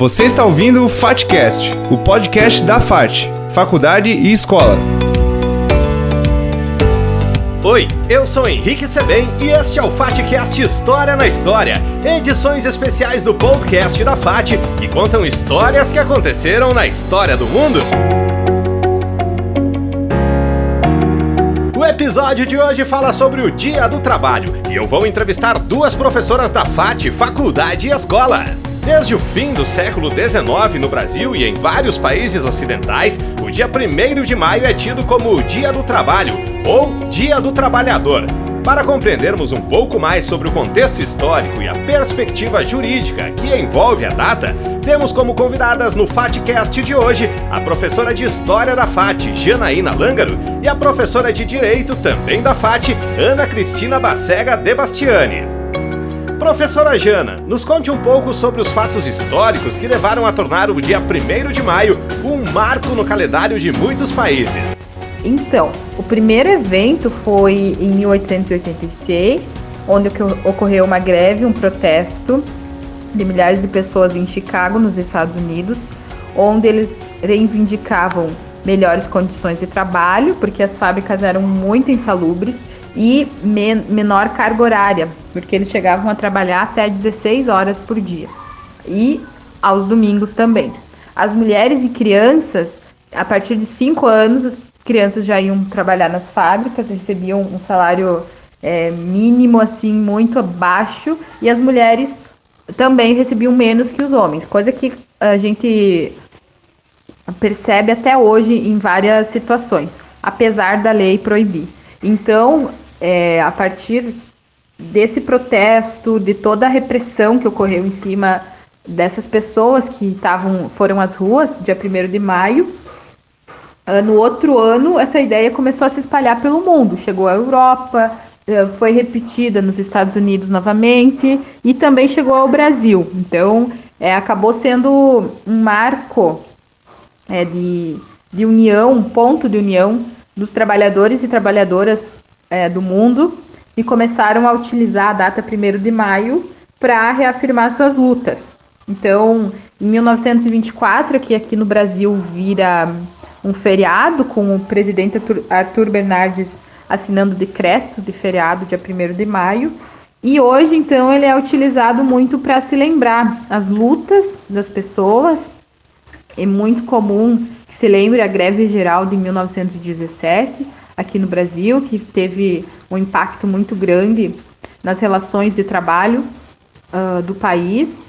Você 0.00 0.24
está 0.24 0.46
ouvindo 0.46 0.82
o 0.82 0.88
FATCast, 0.88 1.74
o 1.90 1.98
podcast 1.98 2.64
da 2.64 2.80
FAT, 2.80 3.28
Faculdade 3.50 4.10
e 4.10 4.32
Escola. 4.32 4.78
Oi, 7.62 7.86
eu 8.08 8.26
sou 8.26 8.48
Henrique 8.48 8.88
Sebem 8.88 9.28
e 9.38 9.50
este 9.50 9.78
é 9.78 9.82
o 9.82 9.90
FATCast 9.90 10.58
História 10.62 11.14
na 11.16 11.26
História, 11.26 11.74
edições 12.02 12.64
especiais 12.64 13.22
do 13.22 13.34
podcast 13.34 14.02
da 14.02 14.16
FAT 14.16 14.52
que 14.78 14.88
contam 14.88 15.26
histórias 15.26 15.92
que 15.92 15.98
aconteceram 15.98 16.72
na 16.72 16.86
história 16.86 17.36
do 17.36 17.44
mundo. 17.44 17.80
Episódio 22.00 22.46
de 22.46 22.56
hoje 22.56 22.82
fala 22.82 23.12
sobre 23.12 23.42
o 23.42 23.50
Dia 23.50 23.86
do 23.86 24.00
Trabalho 24.00 24.50
e 24.70 24.74
eu 24.74 24.86
vou 24.86 25.06
entrevistar 25.06 25.58
duas 25.58 25.94
professoras 25.94 26.50
da 26.50 26.64
FAT, 26.64 27.10
Faculdade 27.10 27.88
e 27.88 27.90
Escola. 27.90 28.46
Desde 28.82 29.14
o 29.14 29.18
fim 29.18 29.52
do 29.52 29.66
século 29.66 30.08
XIX 30.08 30.80
no 30.80 30.88
Brasil 30.88 31.36
e 31.36 31.44
em 31.44 31.52
vários 31.52 31.98
países 31.98 32.42
ocidentais, 32.42 33.18
o 33.42 33.50
dia 33.50 33.68
1 33.68 34.22
de 34.22 34.34
maio 34.34 34.64
é 34.64 34.72
tido 34.72 35.04
como 35.04 35.34
o 35.34 35.42
Dia 35.42 35.74
do 35.74 35.82
Trabalho 35.82 36.32
ou 36.66 37.06
Dia 37.10 37.38
do 37.38 37.52
Trabalhador. 37.52 38.24
Para 38.64 38.82
compreendermos 38.82 39.52
um 39.52 39.60
pouco 39.60 40.00
mais 40.00 40.24
sobre 40.24 40.48
o 40.48 40.52
contexto 40.52 41.02
histórico 41.02 41.60
e 41.60 41.68
a 41.68 41.74
perspectiva 41.84 42.64
jurídica 42.64 43.30
que 43.32 43.54
envolve 43.54 44.06
a 44.06 44.10
data, 44.10 44.56
temos 44.80 45.12
como 45.12 45.34
convidadas 45.34 45.94
no 45.94 46.06
FATcast 46.06 46.82
de 46.82 46.94
hoje 46.94 47.30
a 47.50 47.60
professora 47.60 48.14
de 48.14 48.24
História 48.24 48.74
da 48.74 48.86
FAT, 48.86 49.34
Janaína 49.34 49.94
Lângaro, 49.94 50.38
e 50.62 50.68
a 50.68 50.74
professora 50.74 51.32
de 51.32 51.44
Direito, 51.44 51.94
também 51.96 52.42
da 52.42 52.54
FAT, 52.54 52.96
Ana 53.18 53.46
Cristina 53.46 54.00
Bacega 54.00 54.56
de 54.56 54.74
Bastiani. 54.74 55.46
Professora 56.38 56.98
Jana, 56.98 57.36
nos 57.46 57.64
conte 57.64 57.90
um 57.90 57.98
pouco 57.98 58.32
sobre 58.32 58.62
os 58.62 58.68
fatos 58.68 59.06
históricos 59.06 59.76
que 59.76 59.86
levaram 59.86 60.24
a 60.24 60.32
tornar 60.32 60.70
o 60.70 60.80
dia 60.80 60.98
1 60.98 61.52
de 61.52 61.62
maio 61.62 61.98
um 62.24 62.50
marco 62.50 62.88
no 62.94 63.04
calendário 63.04 63.60
de 63.60 63.70
muitos 63.70 64.10
países. 64.10 64.76
Então, 65.22 65.70
o 65.98 66.02
primeiro 66.02 66.48
evento 66.48 67.10
foi 67.10 67.76
em 67.78 67.90
1886, 67.90 69.54
onde 69.86 70.08
ocorreu 70.42 70.86
uma 70.86 70.98
greve, 70.98 71.44
um 71.44 71.52
protesto 71.52 72.42
de 73.14 73.24
milhares 73.24 73.62
de 73.62 73.68
pessoas 73.68 74.16
em 74.16 74.26
Chicago, 74.26 74.78
nos 74.78 74.98
Estados 74.98 75.34
Unidos, 75.36 75.86
onde 76.36 76.68
eles 76.68 77.00
reivindicavam 77.22 78.28
melhores 78.64 79.06
condições 79.06 79.58
de 79.58 79.66
trabalho, 79.66 80.34
porque 80.36 80.62
as 80.62 80.76
fábricas 80.76 81.22
eram 81.22 81.42
muito 81.42 81.90
insalubres 81.90 82.64
e 82.94 83.26
men 83.42 83.84
menor 83.88 84.30
carga 84.30 84.62
horária, 84.62 85.08
porque 85.32 85.56
eles 85.56 85.70
chegavam 85.70 86.10
a 86.10 86.14
trabalhar 86.14 86.62
até 86.62 86.88
16 86.88 87.48
horas 87.48 87.78
por 87.78 88.00
dia. 88.00 88.28
E 88.86 89.20
aos 89.62 89.86
domingos 89.86 90.32
também. 90.32 90.72
As 91.14 91.32
mulheres 91.32 91.82
e 91.84 91.88
crianças, 91.88 92.80
a 93.14 93.24
partir 93.24 93.56
de 93.56 93.66
5 93.66 94.06
anos, 94.06 94.44
as 94.44 94.58
crianças 94.84 95.26
já 95.26 95.40
iam 95.40 95.64
trabalhar 95.64 96.08
nas 96.08 96.28
fábricas, 96.28 96.88
recebiam 96.88 97.40
um 97.40 97.60
salário 97.60 98.22
é, 98.62 98.90
mínimo, 98.90 99.60
assim, 99.60 99.92
muito 99.92 100.38
abaixo, 100.38 101.18
e 101.40 101.48
as 101.48 101.58
mulheres 101.58 102.22
também 102.76 103.14
recebiam 103.14 103.52
menos 103.52 103.90
que 103.90 104.02
os 104.02 104.12
homens, 104.12 104.44
coisa 104.44 104.72
que 104.72 104.92
a 105.18 105.36
gente 105.36 106.12
percebe 107.38 107.92
até 107.92 108.16
hoje 108.16 108.54
em 108.54 108.78
várias 108.78 109.28
situações, 109.28 110.00
apesar 110.22 110.82
da 110.82 110.92
lei 110.92 111.18
proibir. 111.18 111.68
Então, 112.02 112.70
é, 113.00 113.40
a 113.42 113.50
partir 113.50 114.14
desse 114.78 115.20
protesto, 115.20 116.18
de 116.18 116.34
toda 116.34 116.66
a 116.66 116.68
repressão 116.68 117.38
que 117.38 117.46
ocorreu 117.46 117.86
em 117.86 117.90
cima 117.90 118.42
dessas 118.86 119.26
pessoas 119.26 119.88
que 119.88 120.06
estavam 120.06 120.70
foram 120.70 121.00
às 121.00 121.14
ruas, 121.14 121.58
dia 121.62 121.76
1 121.76 122.08
de 122.08 122.18
maio, 122.18 122.74
ah, 123.86 124.00
no 124.00 124.14
outro 124.14 124.58
ano 124.58 124.98
essa 124.98 125.20
ideia 125.20 125.50
começou 125.50 125.86
a 125.86 125.90
se 125.90 126.00
espalhar 126.00 126.40
pelo 126.40 126.64
mundo, 126.64 126.96
chegou 126.96 127.28
à 127.28 127.34
Europa, 127.34 128.12
foi 128.78 128.92
repetida 128.92 129.60
nos 129.60 129.78
Estados 129.78 130.14
Unidos 130.14 130.50
novamente 130.50 131.40
e 131.64 131.74
também 131.74 132.08
chegou 132.08 132.34
ao 132.34 132.48
Brasil. 132.48 133.10
Então, 133.14 133.70
é, 133.98 134.14
acabou 134.14 134.52
sendo 134.52 135.30
um 135.46 135.62
marco 135.62 136.40
é, 137.28 137.44
de, 137.44 137.96
de 138.32 138.46
união, 138.46 138.92
um 138.92 139.02
ponto 139.02 139.48
de 139.48 139.58
união 139.58 140.04
dos 140.36 140.52
trabalhadores 140.52 141.22
e 141.22 141.28
trabalhadoras 141.28 142.10
é, 142.48 142.68
do 142.68 142.80
mundo 142.80 143.38
e 143.76 143.84
começaram 143.84 144.48
a 144.48 144.52
utilizar 144.52 145.10
a 145.10 145.12
data 145.12 145.44
1 145.44 145.78
de 145.78 145.90
maio 145.90 146.50
para 146.78 147.12
reafirmar 147.12 147.70
suas 147.72 147.94
lutas. 147.94 148.52
Então, 148.88 149.52
em 149.80 149.86
1924, 149.86 151.20
que 151.20 151.34
aqui 151.34 151.54
no 151.54 151.64
Brasil 151.64 152.14
vira 152.34 152.92
um 153.44 153.54
feriado, 153.54 154.24
com 154.24 154.56
o 154.56 154.60
presidente 154.60 155.20
Arthur 155.48 155.90
Bernardes 155.90 156.60
assinando 156.90 157.36
decreto 157.36 158.02
de 158.02 158.10
feriado 158.10 158.66
dia 158.66 158.78
1 158.78 159.14
de 159.14 159.24
maio. 159.24 159.72
E 160.20 160.40
hoje, 160.40 160.74
então, 160.74 161.12
ele 161.12 161.24
é 161.24 161.34
utilizado 161.36 162.02
muito 162.02 162.40
para 162.40 162.60
se 162.60 162.74
lembrar 162.74 163.46
as 163.48 163.68
lutas 163.68 164.36
das 164.48 164.68
pessoas. 164.68 165.52
É 166.36 166.44
muito 166.44 166.82
comum 166.82 167.46
que 167.66 167.74
se 167.74 167.86
lembre 167.86 168.20
a 168.20 168.26
greve 168.26 168.68
geral 168.68 169.06
de 169.06 169.16
1917, 169.16 170.66
aqui 170.96 171.18
no 171.18 171.28
Brasil, 171.28 171.80
que 171.82 171.98
teve 171.98 172.66
um 172.90 172.98
impacto 172.98 173.46
muito 173.46 173.76
grande 173.76 174.34
nas 174.82 174.98
relações 174.98 175.54
de 175.54 175.62
trabalho 175.62 176.24
uh, 176.92 177.22
do 177.22 177.34
país, 177.34 178.02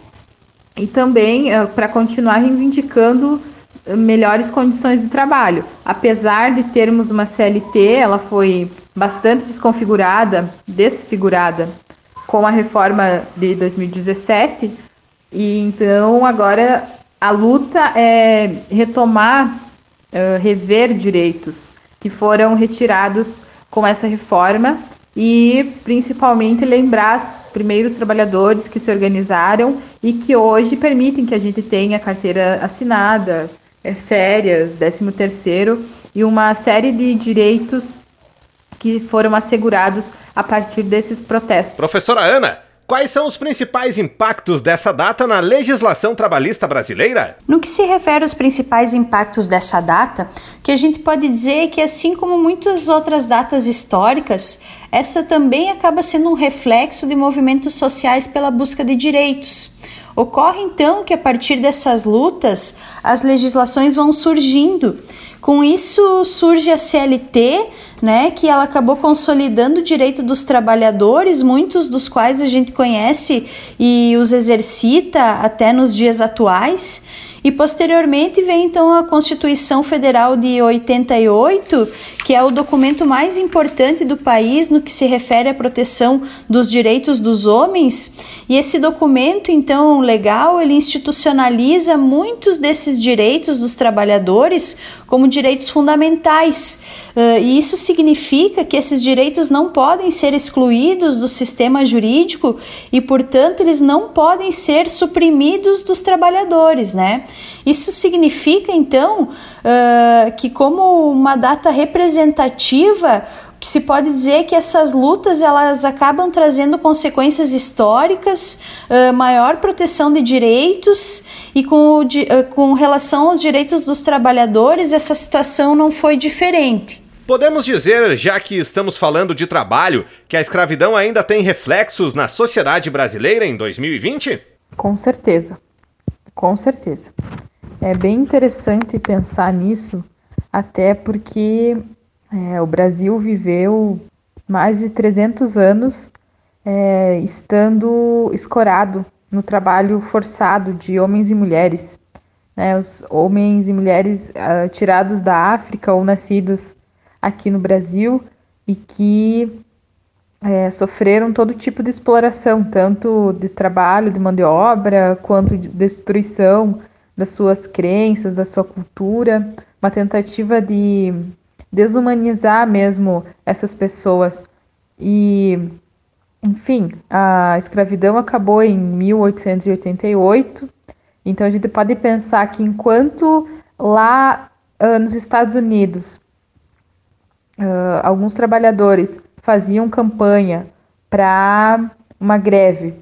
e 0.76 0.88
também 0.88 1.56
uh, 1.56 1.68
para 1.68 1.88
continuar 1.88 2.38
reivindicando 2.38 3.40
melhores 3.88 4.52
condições 4.52 5.02
de 5.02 5.08
trabalho. 5.08 5.64
Apesar 5.84 6.54
de 6.54 6.64
termos 6.66 7.10
uma 7.10 7.26
CLT, 7.26 7.94
ela 7.94 8.20
foi 8.20 8.70
bastante 8.96 9.46
desconfigurada, 9.46 10.54
desfigurada 10.68 11.70
com 12.28 12.46
a 12.46 12.52
reforma 12.52 13.24
de 13.36 13.56
2017, 13.56 14.72
e 15.32 15.60
então 15.60 16.26
agora 16.26 16.88
a 17.20 17.32
luta 17.32 17.94
é 17.96 18.64
retomar, 18.70 19.58
uh, 20.14 20.42
rever 20.42 20.94
direitos 20.94 21.70
que 22.00 22.10
foram 22.10 22.56
retirados 22.56 23.42
com 23.70 23.86
essa 23.86 24.08
reforma 24.08 24.80
e 25.16 25.74
principalmente 25.84 26.66
lembrar 26.66 27.18
os 27.18 27.52
primeiros 27.52 27.94
trabalhadores 27.96 28.68
que 28.68 28.80
se 28.80 28.90
organizaram 28.90 29.78
e 30.02 30.14
que 30.14 30.36
hoje 30.36 30.76
permitem 30.76 31.26
que 31.26 31.36
a 31.36 31.40
gente 31.40 31.62
tenha 31.62 32.00
carteira 32.00 32.60
assinada, 32.64 33.50
é, 33.84 33.94
férias, 33.94 34.76
13 34.76 35.12
terceiro 35.12 35.86
e 36.14 36.24
uma 36.24 36.54
série 36.54 36.92
de 36.92 37.16
direitos 37.16 37.96
que 38.80 39.00
foram 39.00 39.36
assegurados 39.36 40.12
a 40.36 40.44
partir 40.44 40.84
desses 40.84 41.22
protestos. 41.22 41.76
Professora 41.76 42.22
Ana, 42.22 42.60
Quais 42.92 43.10
são 43.10 43.26
os 43.26 43.38
principais 43.38 43.98
impactos 43.98 44.60
dessa 44.60 44.92
data 44.92 45.26
na 45.26 45.40
legislação 45.40 46.14
trabalhista 46.14 46.68
brasileira? 46.68 47.38
No 47.48 47.62
que 47.62 47.70
se 47.70 47.84
refere 47.84 48.26
aos 48.26 48.34
principais 48.34 48.94
impactos 48.94 49.48
dessa 49.48 49.80
data, 49.80 50.30
o 50.58 50.62
que 50.62 50.74
a 50.74 50.76
gente 50.76 51.00
pode 51.00 51.26
dizer 51.30 51.56
é 51.64 51.68
que, 51.68 51.80
assim 51.80 52.18
como 52.18 52.38
muitas 52.38 52.90
outras 52.90 53.26
datas 53.26 53.66
históricas, 53.66 54.62
essa 54.92 55.24
também 55.24 55.72
acaba 55.72 56.04
sendo 56.04 56.32
um 56.32 56.34
reflexo 56.34 57.08
de 57.08 57.16
movimentos 57.16 57.76
sociais 57.76 58.28
pela 58.28 58.52
busca 58.52 58.84
de 58.84 58.94
direitos. 58.94 59.80
Ocorre 60.16 60.62
então 60.62 61.04
que 61.04 61.14
a 61.14 61.18
partir 61.18 61.58
dessas 61.58 62.06
lutas 62.06 62.78
as 63.04 63.24
legislações 63.24 63.96
vão 63.96 64.12
surgindo. 64.12 65.00
Com 65.40 65.64
isso 65.64 66.24
surge 66.24 66.70
a 66.70 66.78
CLT, 66.78 67.66
né, 68.02 68.32
que 68.32 68.48
ela 68.48 68.64
acabou 68.64 68.96
consolidando 68.96 69.80
o 69.80 69.84
direito 69.84 70.22
dos 70.22 70.44
trabalhadores, 70.44 71.42
muitos 71.42 71.88
dos 71.88 72.08
quais 72.08 72.42
a 72.42 72.46
gente 72.46 72.72
conhece 72.72 73.50
e 73.80 74.16
os 74.18 74.32
exercita 74.32 75.40
até 75.42 75.74
nos 75.74 75.96
dias 75.96 76.22
atuais. 76.22 77.08
E 77.44 77.52
posteriormente 77.52 78.42
vem 78.44 78.66
então 78.66 78.94
a 78.94 79.04
Constituição 79.04 79.84
Federal 79.84 80.38
de 80.38 80.62
88, 80.62 81.88
que 82.24 82.36
é 82.36 82.44
o 82.44 82.52
documento 82.52 83.04
mais 83.04 83.36
importante 83.36 84.06
do 84.06 84.16
país 84.16 84.70
no 84.70 84.80
que 84.80 84.92
se 84.92 85.08
refere 85.08 85.50
à 85.50 85.54
proteção 85.54 86.22
dos 86.48 86.70
direitos 86.70 87.20
dos 87.20 87.48
homens. 87.48 88.16
E 88.48 88.56
esse 88.56 88.78
documento, 88.78 89.50
então, 89.50 90.02
legal, 90.02 90.62
ele 90.62 90.76
institucionaliza 90.76 91.98
muitos 91.98 92.60
desses 92.60 93.02
direitos 93.02 93.60
dos 93.60 93.76
trabalhadores 93.76 94.78
como 95.08 95.28
direitos 95.28 95.68
fundamentais. 95.68 96.84
Uh, 97.16 97.40
e 97.40 97.58
isso 97.58 97.76
significa 97.76 98.64
que 98.64 98.78
esses 98.78 99.02
direitos 99.02 99.50
não 99.50 99.70
podem 99.70 100.10
ser 100.12 100.34
excluídos 100.34 101.18
do 101.18 101.28
sistema 101.28 101.86
jurídico 101.86 102.58
e, 102.92 103.02
portanto, 103.02 103.62
eles 103.62 103.82
não 103.82 104.10
podem 104.10 104.52
ser 104.52 104.90
suprimidos 104.90 105.84
dos 105.84 106.02
trabalhadores, 106.02 106.94
né? 106.94 107.26
Isso 107.66 107.92
significa, 107.92 108.72
então, 108.72 109.24
uh, 109.24 110.32
que, 110.38 110.50
como 110.50 111.12
uma 111.12 111.36
data 111.36 111.70
representativa, 111.70 113.26
se 113.60 113.82
pode 113.82 114.10
dizer 114.10 114.46
que 114.46 114.56
essas 114.56 114.94
lutas 114.94 115.42
elas 115.42 115.84
acabam 115.86 116.32
trazendo 116.32 116.80
consequências 116.80 117.52
históricas, 117.52 118.62
uh, 118.90 119.14
maior 119.14 119.58
proteção 119.58 120.12
de 120.14 120.22
direitos 120.22 121.26
e 121.54 121.62
com, 121.64 122.00
com 122.56 122.74
relação 122.74 123.30
aos 123.30 123.42
direitos 123.42 123.84
dos 123.84 124.02
trabalhadores 124.02 124.94
essa 124.94 125.14
situação 125.14 125.76
não 125.76 125.92
foi 125.92 126.16
diferente. 126.16 127.01
Podemos 127.32 127.64
dizer, 127.64 128.18
já 128.18 128.38
que 128.42 128.58
estamos 128.58 128.98
falando 128.98 129.34
de 129.34 129.48
trabalho, 129.48 130.06
que 130.28 130.36
a 130.36 130.42
escravidão 130.42 130.98
ainda 130.98 131.24
tem 131.24 131.42
reflexos 131.42 132.14
na 132.14 132.28
sociedade 132.28 132.90
brasileira 132.90 133.46
em 133.46 133.56
2020? 133.56 134.42
Com 134.76 134.98
certeza, 134.98 135.58
com 136.36 136.58
certeza. 136.58 137.14
É 137.80 137.94
bem 137.94 138.16
interessante 138.16 139.00
pensar 139.00 139.54
nisso, 139.54 140.04
até 140.52 140.94
porque 140.94 141.78
é, 142.34 142.62
o 142.62 142.66
Brasil 142.66 143.18
viveu 143.18 143.98
mais 144.46 144.80
de 144.80 144.90
300 144.90 145.56
anos 145.56 146.12
é, 146.66 147.18
estando 147.20 148.30
escorado 148.34 149.06
no 149.32 149.42
trabalho 149.42 150.02
forçado 150.02 150.74
de 150.74 151.00
homens 151.00 151.32
e 151.32 151.34
mulheres. 151.34 151.98
Né, 152.58 152.78
os 152.78 153.06
homens 153.10 153.70
e 153.70 153.74
mulheres 153.74 154.32
uh, 154.32 154.68
tirados 154.68 155.22
da 155.22 155.54
África 155.54 155.94
ou 155.94 156.04
nascidos 156.04 156.76
aqui 157.22 157.50
no 157.50 157.60
Brasil 157.60 158.24
e 158.68 158.76
que 158.76 159.62
é, 160.42 160.70
sofreram 160.70 161.32
todo 161.32 161.54
tipo 161.54 161.84
de 161.84 161.90
exploração, 161.90 162.64
tanto 162.64 163.34
de 163.34 163.48
trabalho, 163.48 164.12
de 164.12 164.20
mão 164.20 164.34
de 164.34 164.44
obra, 164.44 165.18
quanto 165.22 165.56
de 165.56 165.68
destruição 165.68 166.82
das 167.16 167.30
suas 167.30 167.68
crenças, 167.68 168.34
da 168.34 168.44
sua 168.44 168.64
cultura, 168.64 169.54
uma 169.82 169.92
tentativa 169.92 170.60
de 170.60 171.14
desumanizar 171.72 172.68
mesmo 172.68 173.24
essas 173.46 173.76
pessoas. 173.76 174.44
E, 175.00 175.60
enfim, 176.42 176.90
a 177.10 177.56
escravidão 177.58 178.18
acabou 178.18 178.64
em 178.64 178.78
1888. 178.78 180.68
Então 181.24 181.46
a 181.46 181.50
gente 181.50 181.68
pode 181.68 181.96
pensar 181.96 182.48
que 182.48 182.64
enquanto 182.64 183.48
lá 183.78 184.50
uh, 184.82 185.00
nos 185.00 185.14
Estados 185.14 185.54
Unidos 185.54 186.20
uh, 187.60 188.02
alguns 188.04 188.34
trabalhadores 188.34 189.20
faziam 189.42 189.90
campanha 189.90 190.68
para 191.10 191.92
uma 192.20 192.38
greve, 192.38 192.94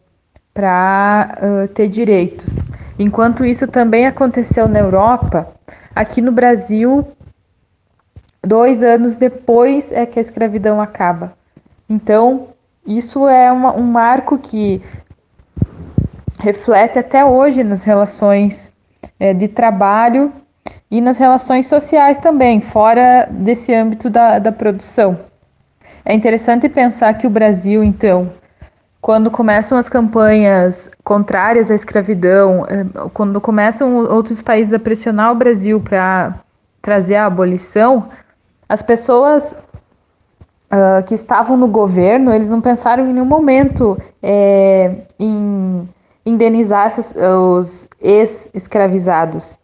para 0.54 1.38
uh, 1.42 1.68
ter 1.70 1.88
direitos, 1.88 2.66
Enquanto 3.00 3.46
isso 3.46 3.66
também 3.66 4.06
aconteceu 4.06 4.68
na 4.68 4.78
Europa, 4.78 5.48
aqui 5.96 6.22
no 6.22 6.34
Brasil, 6.34 7.08
dois 8.46 8.84
anos 8.84 9.16
depois 9.16 9.94
é 9.94 10.06
que 10.06 10.20
a 10.20 10.22
escravidão 10.22 10.82
acaba. 10.82 11.32
Então, 11.88 12.50
isso 12.86 13.26
é 13.26 13.50
uma, 13.54 13.74
um 13.74 13.84
marco 13.84 14.38
que 14.38 14.82
reflete 16.42 17.00
até 17.00 17.24
hoje 17.24 17.64
nas 17.64 17.86
relações 17.86 18.70
é, 19.18 19.34
de 19.34 19.48
trabalho 19.48 20.34
e 20.90 21.00
nas 21.00 21.18
relações 21.18 21.68
sociais 21.68 22.18
também, 22.18 22.62
fora 22.62 23.28
desse 23.30 23.74
âmbito 23.74 24.10
da, 24.10 24.40
da 24.40 24.52
produção. 24.52 25.20
É 26.04 26.14
interessante 26.14 26.68
pensar 26.68 27.14
que 27.14 27.28
o 27.28 27.30
Brasil, 27.30 27.84
então, 27.84 28.32
quando 29.00 29.30
começam 29.30 29.78
as 29.78 29.88
campanhas 29.88 30.90
contrárias 31.04 31.70
à 31.70 31.76
escravidão, 31.76 32.66
eh, 32.68 32.86
quando 33.14 33.40
começam 33.40 33.96
outros 34.06 34.42
países 34.42 34.74
a 34.74 34.80
pressionar 34.80 35.32
o 35.32 35.36
Brasil 35.36 35.80
para 35.80 36.34
trazer 36.82 37.18
a 37.18 37.28
abolição, 37.28 38.10
as 38.68 38.82
pessoas 38.82 39.56
uh, 40.72 41.04
que 41.06 41.14
estavam 41.14 41.58
no 41.58 41.68
governo, 41.68 42.34
eles 42.34 42.50
não 42.50 42.62
pensaram 42.62 43.06
em 43.06 43.14
nenhum 43.14 43.26
momento 43.26 43.98
é, 44.22 45.04
em 45.20 45.88
indenizar 46.26 46.92
os 46.98 47.88
ex-escravizados. 48.02 49.59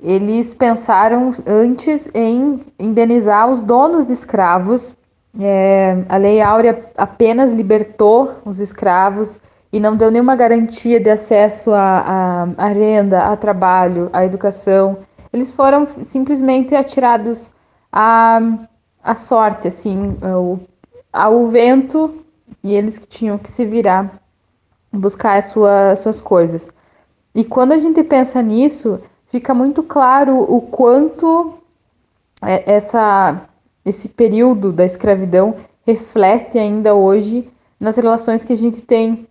Eles 0.00 0.52
pensaram 0.52 1.32
antes 1.46 2.10
em 2.14 2.60
indenizar 2.78 3.48
os 3.48 3.62
donos 3.62 4.06
de 4.06 4.12
escravos 4.12 4.94
é, 5.40 6.04
a 6.08 6.16
Lei 6.16 6.40
Áurea 6.40 6.90
apenas 6.96 7.52
libertou 7.52 8.34
os 8.44 8.60
escravos 8.60 9.38
e 9.72 9.80
não 9.80 9.96
deu 9.96 10.10
nenhuma 10.10 10.36
garantia 10.36 11.00
de 11.00 11.10
acesso 11.10 11.72
à, 11.72 12.46
renda, 12.68 13.24
a 13.24 13.36
trabalho, 13.36 14.08
à 14.12 14.24
educação. 14.24 14.98
Eles 15.32 15.50
foram 15.50 15.86
simplesmente 16.02 16.76
atirados 16.76 17.50
à, 17.90 18.40
à 19.02 19.14
sorte, 19.16 19.66
assim, 19.66 20.16
ao, 20.22 20.60
ao 21.12 21.48
vento, 21.48 22.24
e 22.62 22.74
eles 22.74 23.04
tinham 23.08 23.36
que 23.36 23.50
se 23.50 23.64
virar, 23.64 24.12
buscar 24.92 25.36
as 25.36 25.46
sua, 25.46 25.96
suas 25.96 26.20
coisas. 26.20 26.72
E 27.34 27.44
quando 27.44 27.72
a 27.72 27.78
gente 27.78 28.04
pensa 28.04 28.40
nisso, 28.40 29.00
fica 29.34 29.52
muito 29.52 29.82
claro 29.82 30.46
o 30.48 30.60
quanto 30.60 31.54
é, 32.40 32.72
essa 32.72 33.42
esse 33.84 34.08
período 34.08 34.70
da 34.70 34.84
escravidão 34.84 35.56
reflete 35.84 36.56
ainda 36.56 36.94
hoje 36.94 37.50
nas 37.80 37.96
relações 37.96 38.44
que 38.44 38.52
a 38.52 38.56
gente 38.56 38.80
tem 38.80 39.26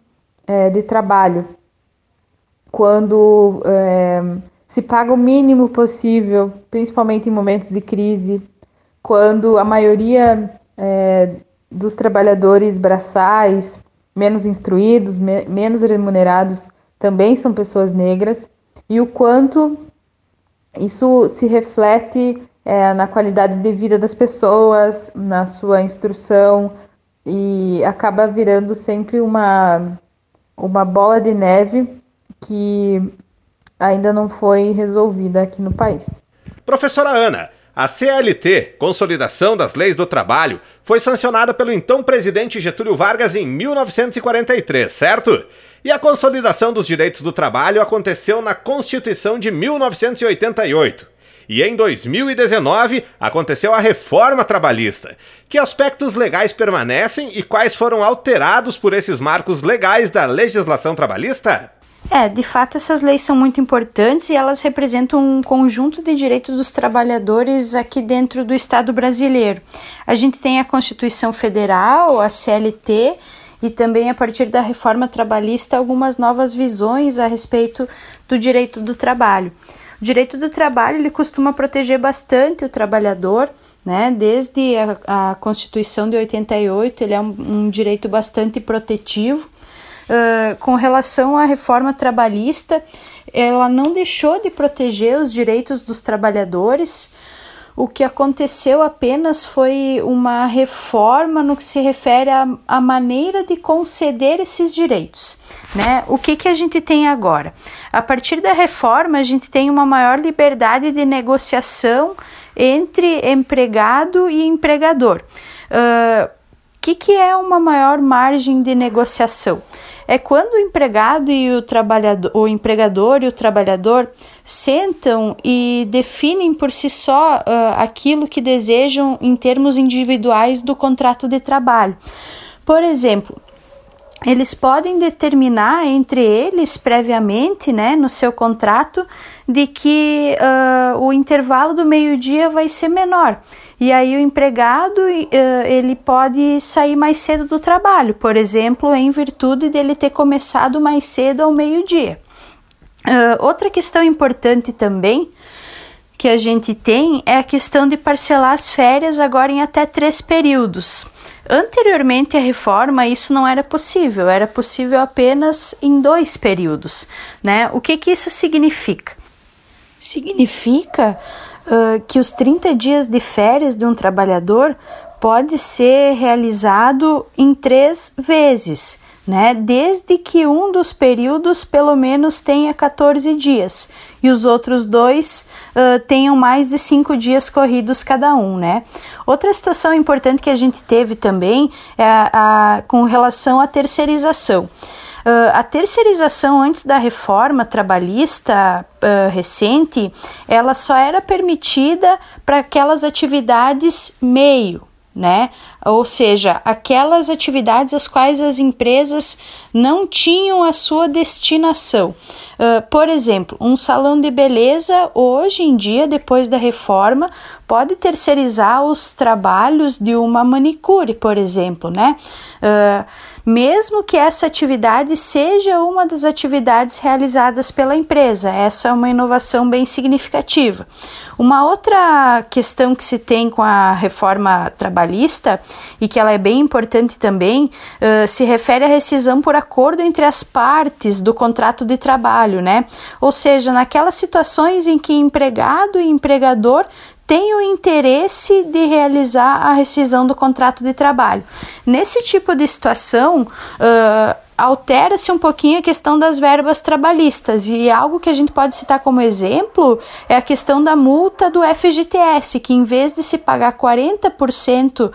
é, 0.46 0.70
de 0.70 0.84
trabalho. 0.84 1.48
Quando 2.70 3.64
é, 3.66 4.22
se 4.68 4.82
paga 4.82 5.14
o 5.14 5.18
mínimo 5.18 5.70
possível, 5.70 6.52
principalmente 6.70 7.30
em 7.30 7.32
momentos 7.32 7.70
de 7.70 7.80
crise, 7.80 8.42
quando 9.02 9.58
a 9.58 9.64
maioria 9.64 10.50
é, 10.76 11.30
dos 11.72 11.96
trabalhadores 11.96 12.78
braçais, 12.78 13.80
menos 14.14 14.46
instruídos, 14.46 15.18
me 15.18 15.46
menos 15.46 15.82
remunerados, 15.82 16.70
também 17.00 17.38
são 17.38 17.54
pessoas 17.54 17.94
negras, 17.94 18.50
e 18.90 19.00
o 19.00 19.08
quanto 19.08 19.78
isso 20.80 21.28
se 21.28 21.48
reflete 21.48 22.42
é, 22.66 22.94
na 22.94 23.08
qualidade 23.08 23.58
de 23.58 23.72
vida 23.74 23.98
das 23.98 24.14
pessoas, 24.14 25.12
na 25.16 25.46
sua 25.46 25.82
instrução 25.82 26.72
e 27.26 27.84
acaba 27.86 28.28
virando 28.28 28.76
sempre 28.76 29.20
uma, 29.22 30.00
uma 30.58 30.84
bola 30.84 31.22
de 31.22 31.34
neve 31.34 31.88
que 32.46 33.02
ainda 33.80 34.12
não 34.12 34.30
foi 34.30 34.72
resolvida 34.72 35.42
aqui 35.42 35.62
no 35.62 35.74
país. 35.74 36.22
Professora 36.66 37.10
Ana, 37.10 37.50
a 37.76 37.88
CLT, 37.88 38.76
Consolidação 38.78 39.58
das 39.58 39.76
Leis 39.76 39.96
do 39.96 40.06
Trabalho, 40.06 40.62
foi 40.84 41.00
sancionada 41.00 41.54
pelo 41.54 41.72
então 41.72 42.04
presidente 42.04 42.60
Getúlio 42.60 42.96
Vargas 42.96 43.36
em 43.36 43.46
1943, 43.46 44.92
certo? 44.92 45.46
E 45.84 45.92
a 45.92 46.00
consolidação 46.00 46.72
dos 46.72 46.88
direitos 46.88 47.22
do 47.22 47.34
trabalho 47.34 47.82
aconteceu 47.82 48.42
na 48.42 48.56
Constituição 48.56 49.38
de 49.38 49.52
1988. 49.52 51.12
E 51.50 51.62
em 51.62 51.76
2019 51.76 53.04
aconteceu 53.20 53.74
a 53.74 53.80
reforma 53.80 54.46
trabalhista. 54.46 55.18
Que 55.50 55.58
aspectos 55.58 56.16
legais 56.16 56.54
permanecem 56.54 57.38
e 57.38 57.44
quais 57.44 57.76
foram 57.76 58.02
alterados 58.02 58.78
por 58.78 58.94
esses 58.94 59.20
marcos 59.20 59.62
legais 59.62 60.10
da 60.10 60.26
legislação 60.26 60.96
trabalhista? 60.96 61.70
É, 62.10 62.28
de 62.28 62.44
fato, 62.44 62.78
essas 62.78 63.02
leis 63.02 63.22
são 63.22 63.36
muito 63.36 63.60
importantes 63.60 64.30
e 64.30 64.36
elas 64.36 64.62
representam 64.62 65.20
um 65.20 65.42
conjunto 65.42 66.02
de 66.02 66.16
direitos 66.16 66.56
dos 66.58 66.72
trabalhadores 66.72 67.76
aqui 67.76 68.02
dentro 68.02 68.44
do 68.46 68.54
Estado 68.54 68.92
brasileiro. 68.94 69.62
A 70.06 70.16
gente 70.16 70.40
tem 70.40 70.60
a 70.60 70.66
Constituição 70.66 71.32
Federal, 71.34 72.20
a 72.20 72.30
CLT, 72.30 73.16
e 73.64 73.70
também 73.70 74.10
a 74.10 74.14
partir 74.14 74.48
da 74.48 74.60
reforma 74.60 75.08
trabalhista 75.08 75.78
algumas 75.78 76.18
novas 76.18 76.54
visões 76.54 77.18
a 77.18 77.28
respeito 77.28 77.88
do 78.28 78.38
direito 78.38 78.82
do 78.82 78.94
trabalho. 78.94 79.54
O 80.02 80.04
direito 80.04 80.38
do 80.38 80.50
trabalho 80.50 80.98
ele 80.98 81.10
costuma 81.10 81.54
proteger 81.54 81.98
bastante 81.98 82.66
o 82.66 82.70
trabalhador, 82.70 83.50
né? 83.86 84.12
Desde 84.12 84.76
a, 84.76 85.32
a 85.32 85.36
Constituição 85.36 86.10
de 86.10 86.18
88, 86.18 87.04
ele 87.06 87.14
é 87.14 87.22
um, 87.22 87.34
um 87.40 87.70
direito 87.70 88.10
bastante 88.10 88.60
protetivo. 88.60 89.48
Uh, 90.10 90.58
com 90.60 90.76
relação 90.76 91.38
à 91.38 91.46
reforma 91.46 91.94
trabalhista, 91.94 92.84
ela 93.34 93.70
não 93.70 93.94
deixou 93.94 94.42
de 94.42 94.50
proteger 94.50 95.18
os 95.18 95.32
direitos 95.32 95.84
dos 95.84 96.02
trabalhadores, 96.02 97.14
o 97.76 97.88
que 97.88 98.04
aconteceu 98.04 98.84
apenas 98.84 99.46
foi 99.46 100.00
uma 100.04 100.46
reforma 100.46 101.42
no 101.42 101.56
que 101.56 101.64
se 101.64 101.82
refere 101.82 102.30
à, 102.68 102.80
maneira 102.80 103.44
de 103.44 103.58
conceder 103.58 104.40
esses 104.40 104.74
direitos. 104.74 105.40
Né? 105.74 106.04
O 106.08 106.18
que, 106.18 106.36
que 106.36 106.48
a 106.48 106.54
gente 106.54 106.80
tem 106.80 107.08
agora? 107.08 107.54
A 107.92 108.02
partir 108.02 108.42
da 108.42 108.54
reforma, 108.54 109.18
a 109.18 109.24
gente 109.24 109.50
tem 109.50 109.72
uma 109.72 109.86
maior 109.86 110.20
liberdade 110.20 110.92
de 110.92 111.04
negociação 111.04 112.16
entre 112.56 113.22
empregado 113.28 114.30
e 114.30 114.46
empregador. 114.46 115.24
O 115.72 116.26
uh, 116.26 116.30
que, 116.80 116.94
que 116.94 117.12
é 117.14 117.36
uma 117.36 117.60
maior 117.60 117.98
margem 118.00 118.62
de 118.62 118.76
negociação? 118.76 119.64
É 120.08 120.18
quando 120.18 120.54
o 120.54 120.58
empregado 120.58 121.32
e 121.32 121.52
o 121.52 121.62
trabalhador, 121.62 122.32
o 122.34 122.48
empregador 122.48 123.24
e 123.24 123.28
o 123.28 123.32
trabalhador 123.32 124.10
sentam 124.44 125.36
e 125.44 125.88
definem 125.90 126.54
por 126.54 126.72
si 126.72 126.90
só 126.90 127.38
uh, 127.38 127.42
aquilo 127.78 128.28
que 128.28 128.42
desejam 128.42 129.18
em 129.22 129.36
termos 129.36 129.78
individuais 129.78 130.62
do 130.62 130.76
contrato 130.76 131.28
de 131.28 131.40
trabalho. 131.40 131.98
Por 132.66 132.82
exemplo, 132.82 133.42
eles 134.26 134.54
podem 134.54 134.98
determinar 134.98 135.86
entre 135.86 136.22
eles 136.22 136.78
previamente, 136.78 137.72
né, 137.72 137.96
no 137.96 138.10
seu 138.10 138.32
contrato, 138.32 139.06
de 139.48 139.68
que 139.68 140.36
uh, 140.40 140.98
o 141.00 141.12
intervalo 141.12 141.74
do 141.74 141.86
meio-dia 141.86 142.50
vai 142.50 142.70
ser 142.70 142.88
menor. 142.88 143.42
E 143.80 143.92
aí 143.92 144.16
o 144.16 144.20
empregado 144.20 145.00
uh, 145.02 145.66
ele 145.66 145.96
pode 145.96 146.62
sair 146.62 146.96
mais 146.96 147.18
cedo 147.18 147.46
do 147.46 147.60
trabalho, 147.60 148.14
por 148.14 148.38
exemplo, 148.38 148.94
em 148.94 149.12
virtude 149.12 149.70
dele 149.70 149.96
ter 149.96 150.10
começado 150.10 150.80
mais 150.80 151.06
cedo 151.06 151.42
ao 151.42 151.52
meio-dia. 151.52 152.20
Uh, 153.06 153.46
outra 153.46 153.70
questão 153.70 154.02
importante 154.02 154.72
também 154.72 155.30
que 156.18 156.30
a 156.30 156.38
gente 156.38 156.74
tem 156.74 157.22
é 157.26 157.38
a 157.38 157.44
questão 157.44 157.86
de 157.86 157.98
parcelar 157.98 158.54
as 158.54 158.70
férias 158.70 159.20
agora 159.20 159.52
em 159.52 159.62
até 159.62 159.86
três 159.86 160.22
períodos. 160.22 161.06
Anteriormente 161.50 162.38
à 162.38 162.40
reforma, 162.40 163.06
isso 163.06 163.34
não 163.34 163.46
era 163.46 163.64
possível, 163.64 164.30
era 164.30 164.48
possível 164.48 165.02
apenas 165.02 165.76
em 165.82 166.00
dois 166.00 166.38
períodos. 166.38 167.08
Né? 167.44 167.70
O 167.74 167.82
que, 167.82 167.98
que 167.98 168.12
isso 168.12 168.30
significa? 168.30 169.14
Significa 170.00 171.20
uh, 171.68 172.02
que 172.08 172.18
os 172.18 172.32
30 172.32 172.74
dias 172.76 173.08
de 173.08 173.20
férias 173.20 173.76
de 173.76 173.86
um 173.86 173.94
trabalhador 173.94 174.76
pode 175.20 175.58
ser 175.58 176.14
realizado 176.14 177.26
em 177.38 177.54
três 177.54 178.14
vezes 178.18 179.03
né? 179.26 179.54
Desde 179.54 180.18
que 180.18 180.46
um 180.46 180.72
dos 180.72 180.92
períodos 180.92 181.64
pelo 181.64 181.96
menos 181.96 182.42
tenha 182.42 182.74
14 182.74 183.34
dias 183.36 183.90
e 184.22 184.30
os 184.30 184.46
outros 184.46 184.86
dois 184.86 185.48
uh, 185.76 186.00
tenham 186.08 186.36
mais 186.36 186.70
de 186.70 186.78
cinco 186.78 187.16
dias 187.16 187.50
corridos 187.50 188.04
cada 188.04 188.36
um, 188.36 188.58
né? 188.58 188.84
Outra 189.26 189.54
situação 189.54 189.94
importante 189.94 190.42
que 190.42 190.50
a 190.50 190.56
gente 190.56 190.84
teve 190.84 191.16
também 191.16 191.72
é 191.98 192.06
a, 192.06 192.30
a 192.34 192.82
com 192.84 193.04
relação 193.04 193.60
à 193.60 193.68
terceirização. 193.68 194.70
Uh, 195.26 195.52
a 195.54 195.64
terceirização 195.64 196.62
antes 196.62 196.86
da 196.86 196.98
reforma 196.98 197.64
trabalhista 197.64 198.86
uh, 199.02 199.30
recente, 199.32 200.12
ela 200.50 200.74
só 200.74 200.98
era 200.98 201.22
permitida 201.22 202.20
para 202.46 202.60
aquelas 202.60 203.06
atividades 203.06 204.18
meio, 204.22 204.86
né? 205.16 205.50
Ou 205.86 206.06
seja, 206.06 206.62
aquelas 206.64 207.30
atividades 207.30 207.94
às 207.94 208.08
quais 208.08 208.40
as 208.40 208.60
empresas 208.60 209.38
não 209.74 210.08
tinham 210.08 210.64
a 210.64 210.72
sua 210.72 211.08
destinação. 211.08 212.16
Uh, 212.64 212.82
por 212.90 213.10
exemplo, 213.10 213.58
um 213.60 213.76
salão 213.76 214.22
de 214.22 214.32
beleza, 214.32 215.12
hoje 215.14 215.64
em 215.64 215.76
dia, 215.76 216.08
depois 216.08 216.48
da 216.48 216.56
reforma, 216.56 217.30
pode 217.68 217.98
terceirizar 217.98 218.86
os 218.86 219.12
trabalhos 219.12 220.00
de 220.00 220.16
uma 220.16 220.46
manicure, 220.46 221.14
por 221.14 221.38
exemplo, 221.38 221.90
né? 221.90 222.16
Uh, 222.62 223.06
mesmo 223.46 224.04
que 224.04 224.16
essa 224.16 224.46
atividade 224.46 225.18
seja 225.18 225.80
uma 225.80 226.06
das 226.06 226.24
atividades 226.24 227.00
realizadas 227.00 227.72
pela 227.72 227.96
empresa. 227.96 228.50
Essa 228.50 228.88
é 228.88 228.94
uma 228.94 229.10
inovação 229.10 229.70
bem 229.70 229.86
significativa. 229.86 230.88
Uma 231.38 231.66
outra 231.66 232.46
questão 232.50 232.96
que 232.96 233.04
se 233.04 233.18
tem 233.18 233.50
com 233.50 233.62
a 233.62 233.92
reforma 233.92 234.72
trabalhista 234.78 235.60
e 236.00 236.08
que 236.08 236.20
ela 236.20 236.32
é 236.32 236.38
bem 236.38 236.60
importante 236.60 237.18
também 237.18 237.66
uh, 237.66 238.28
se 238.28 238.46
refere 238.46 238.86
à 238.86 238.88
rescisão 238.88 239.42
por 239.42 239.56
acordo 239.56 240.02
entre 240.02 240.24
as 240.24 240.44
partes 240.44 241.20
do 241.20 241.34
contrato 241.34 241.84
de 241.84 241.98
trabalho, 241.98 242.53
né? 242.62 242.86
Ou 243.20 243.32
seja, 243.32 243.72
naquelas 243.72 244.16
situações 244.16 244.88
em 244.88 244.98
que 244.98 245.14
empregado 245.14 246.00
e 246.00 246.08
empregador 246.08 246.86
tem 247.26 247.56
o 247.56 247.62
interesse 247.62 248.64
de 248.64 248.86
realizar 248.86 249.66
a 249.66 249.74
rescisão 249.74 250.28
do 250.28 250.36
contrato 250.36 250.84
de 250.84 250.94
trabalho. 250.94 251.44
Nesse 251.86 252.22
tipo 252.24 252.54
de 252.56 252.68
situação, 252.68 253.42
uh, 253.44 254.43
altera-se 254.58 255.32
um 255.32 255.38
pouquinho 255.38 255.80
a 255.80 255.82
questão 255.82 256.18
das 256.18 256.38
verbas 256.38 256.82
trabalhistas 256.82 257.68
e 257.68 257.90
algo 257.90 258.20
que 258.20 258.30
a 258.30 258.34
gente 258.34 258.52
pode 258.52 258.76
citar 258.76 259.00
como 259.00 259.22
exemplo 259.22 260.00
é 260.30 260.36
a 260.36 260.42
questão 260.42 260.84
da 260.84 260.96
multa 260.96 261.50
do 261.50 261.62
FGTS, 261.62 262.60
que 262.60 262.74
em 262.74 262.84
vez 262.84 263.14
de 263.14 263.24
se 263.24 263.38
pagar 263.38 263.78
40% 263.78 265.10
uh, 265.10 265.14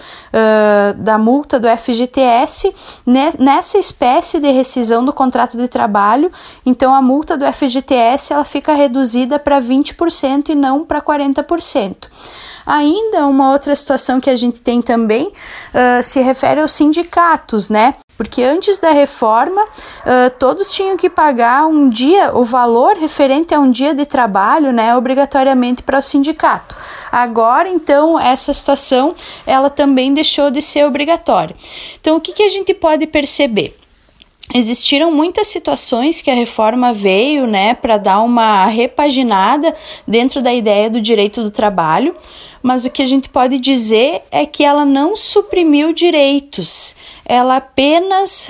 da 0.94 1.18
multa 1.18 1.58
do 1.60 1.68
FGTS 1.68 2.74
nessa 3.38 3.78
espécie 3.78 4.40
de 4.40 4.50
rescisão 4.50 5.04
do 5.04 5.12
contrato 5.12 5.56
de 5.56 5.68
trabalho, 5.68 6.32
então 6.66 6.94
a 6.94 7.00
multa 7.00 7.36
do 7.36 7.44
FGTS 7.52 8.32
ela 8.32 8.44
fica 8.44 8.74
reduzida 8.74 9.38
para 9.38 9.60
20% 9.60 10.50
e 10.50 10.54
não 10.54 10.84
para 10.84 11.00
40%. 11.00 12.08
Ainda 12.66 13.26
uma 13.26 13.52
outra 13.52 13.74
situação 13.74 14.20
que 14.20 14.28
a 14.28 14.36
gente 14.36 14.60
tem 14.60 14.82
também 14.82 15.28
uh, 15.28 16.02
se 16.02 16.20
refere 16.20 16.60
aos 16.60 16.72
sindicatos, 16.72 17.70
né? 17.70 17.94
Porque 18.18 18.42
antes 18.42 18.80
da 18.80 18.90
reforma, 18.90 19.62
uh, 19.62 20.30
todos 20.40 20.72
tinham 20.72 20.96
que 20.96 21.08
pagar 21.08 21.68
um 21.68 21.88
dia, 21.88 22.36
o 22.36 22.44
valor 22.44 22.96
referente 22.96 23.54
a 23.54 23.60
um 23.60 23.70
dia 23.70 23.94
de 23.94 24.04
trabalho, 24.04 24.72
né, 24.72 24.96
obrigatoriamente 24.96 25.84
para 25.84 26.00
o 26.00 26.02
sindicato. 26.02 26.74
Agora, 27.12 27.68
então, 27.68 28.18
essa 28.18 28.52
situação, 28.52 29.14
ela 29.46 29.70
também 29.70 30.12
deixou 30.12 30.50
de 30.50 30.60
ser 30.60 30.84
obrigatória. 30.84 31.54
Então, 32.00 32.16
o 32.16 32.20
que, 32.20 32.32
que 32.32 32.42
a 32.42 32.50
gente 32.50 32.74
pode 32.74 33.06
perceber? 33.06 33.78
Existiram 34.54 35.10
muitas 35.10 35.46
situações 35.48 36.22
que 36.22 36.30
a 36.30 36.34
reforma 36.34 36.92
veio, 36.92 37.46
né, 37.46 37.74
para 37.74 37.98
dar 37.98 38.20
uma 38.20 38.66
repaginada 38.66 39.74
dentro 40.06 40.40
da 40.40 40.52
ideia 40.54 40.88
do 40.88 41.00
direito 41.00 41.42
do 41.42 41.50
trabalho, 41.50 42.14
mas 42.62 42.84
o 42.84 42.90
que 42.90 43.02
a 43.02 43.06
gente 43.06 43.28
pode 43.28 43.58
dizer 43.58 44.22
é 44.30 44.46
que 44.46 44.64
ela 44.64 44.84
não 44.84 45.16
suprimiu 45.16 45.92
direitos, 45.92 46.96
ela 47.24 47.56
apenas 47.56 48.48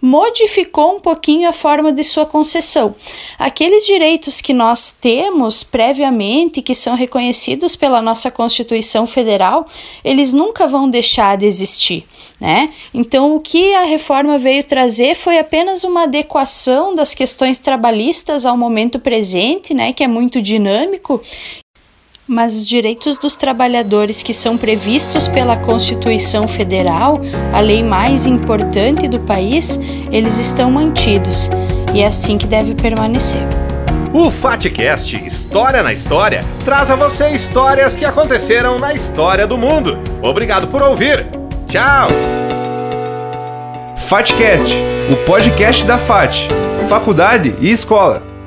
modificou 0.00 0.96
um 0.96 1.00
pouquinho 1.00 1.48
a 1.48 1.52
forma 1.52 1.92
de 1.92 2.04
sua 2.04 2.24
concessão. 2.24 2.94
Aqueles 3.38 3.84
direitos 3.84 4.40
que 4.40 4.52
nós 4.52 4.92
temos 4.92 5.62
previamente, 5.62 6.62
que 6.62 6.74
são 6.74 6.94
reconhecidos 6.94 7.74
pela 7.74 8.00
nossa 8.00 8.30
Constituição 8.30 9.06
Federal, 9.06 9.64
eles 10.04 10.32
nunca 10.32 10.66
vão 10.66 10.88
deixar 10.88 11.36
de 11.36 11.46
existir. 11.46 12.06
Né? 12.40 12.72
Então, 12.94 13.34
o 13.34 13.40
que 13.40 13.74
a 13.74 13.84
reforma 13.84 14.38
veio 14.38 14.62
trazer 14.62 15.16
foi 15.16 15.38
apenas 15.38 15.82
uma 15.82 16.04
adequação 16.04 16.94
das 16.94 17.12
questões 17.12 17.58
trabalhistas 17.58 18.46
ao 18.46 18.56
momento 18.56 19.00
presente, 19.00 19.74
né, 19.74 19.92
que 19.92 20.04
é 20.04 20.08
muito 20.08 20.40
dinâmico, 20.40 21.20
mas 22.28 22.54
os 22.54 22.68
direitos 22.68 23.16
dos 23.16 23.34
trabalhadores 23.34 24.22
que 24.22 24.34
são 24.34 24.58
previstos 24.58 25.26
pela 25.26 25.56
Constituição 25.56 26.46
Federal, 26.46 27.20
a 27.52 27.60
lei 27.60 27.82
mais 27.82 28.26
importante 28.26 29.08
do 29.08 29.18
país, 29.20 29.80
eles 30.12 30.38
estão 30.38 30.70
mantidos 30.70 31.48
e 31.94 32.02
é 32.02 32.06
assim 32.06 32.36
que 32.36 32.46
deve 32.46 32.74
permanecer. 32.74 33.40
O 34.12 34.30
FATCast 34.30 35.24
História 35.24 35.82
na 35.82 35.92
História 35.92 36.44
traz 36.64 36.90
a 36.90 36.96
você 36.96 37.30
histórias 37.30 37.96
que 37.96 38.04
aconteceram 38.04 38.78
na 38.78 38.94
história 38.94 39.46
do 39.46 39.56
mundo. 39.56 39.98
Obrigado 40.22 40.66
por 40.68 40.82
ouvir. 40.82 41.26
Tchau! 41.66 42.08
FATCast, 43.96 44.74
o 45.12 45.24
podcast 45.26 45.84
da 45.84 45.98
FAT, 45.98 46.48
Faculdade 46.88 47.54
e 47.60 47.70
Escola. 47.70 48.37